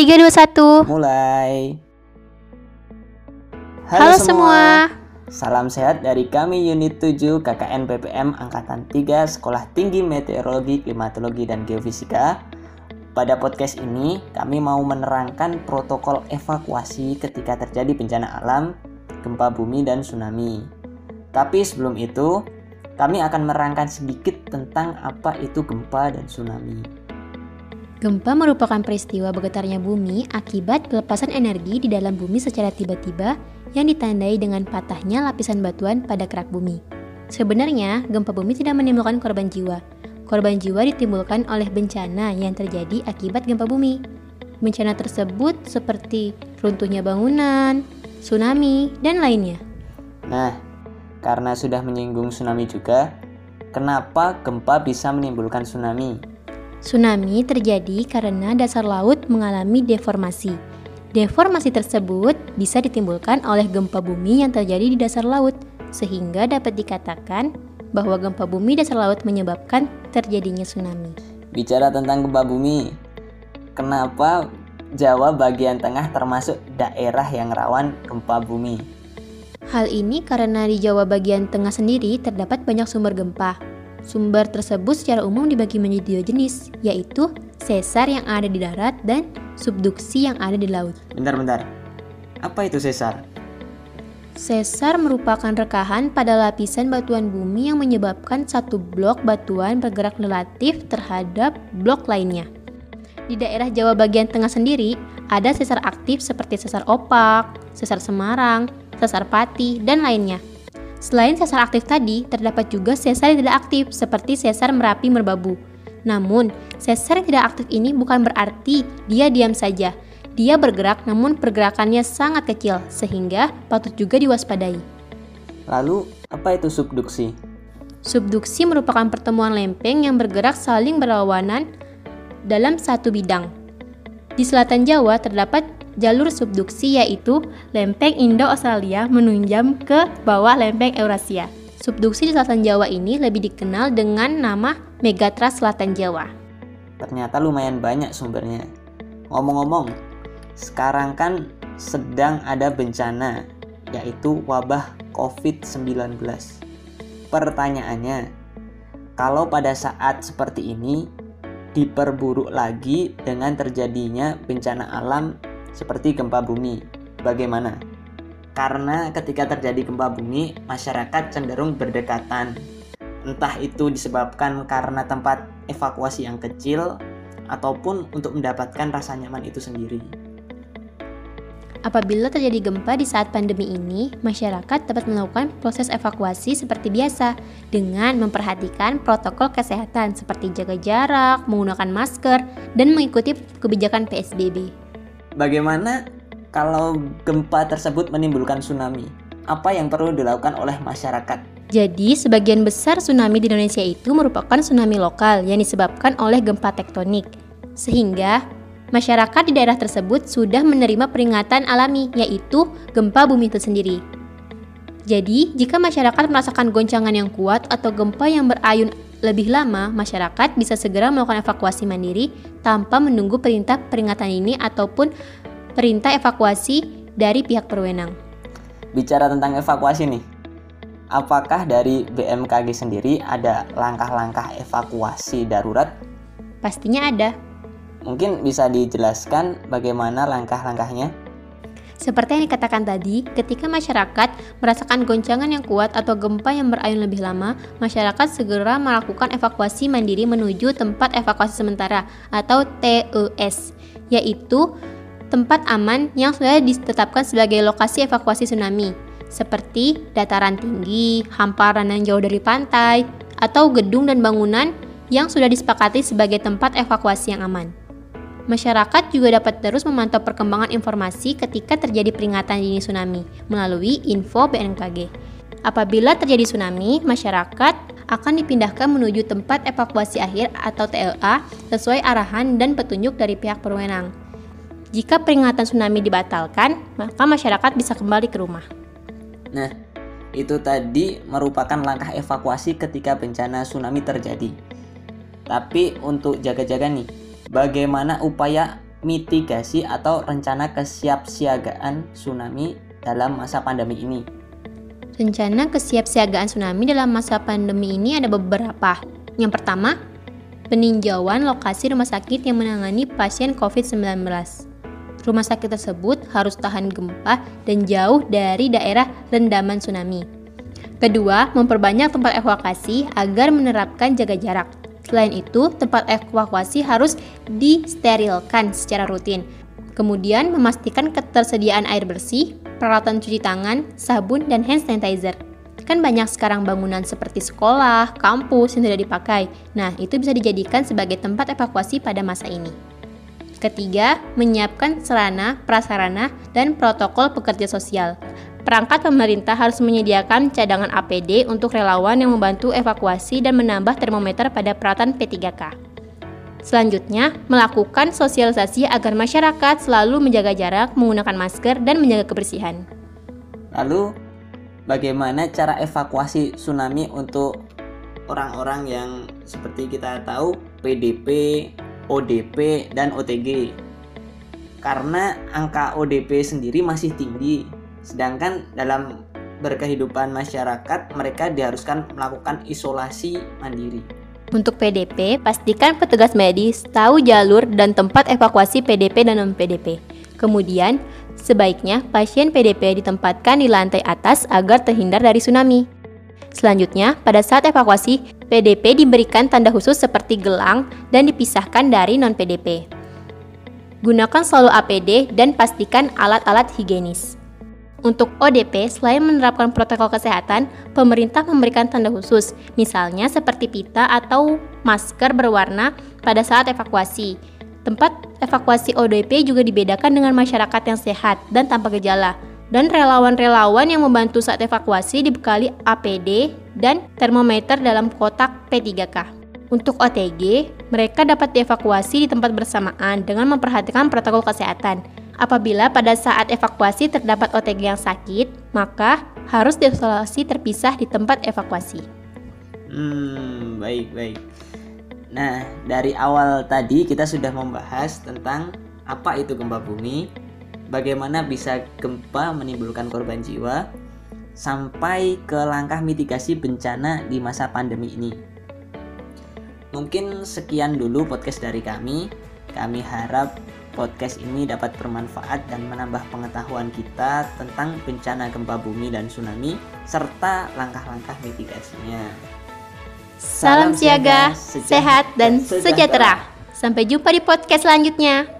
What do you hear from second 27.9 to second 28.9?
Gempa merupakan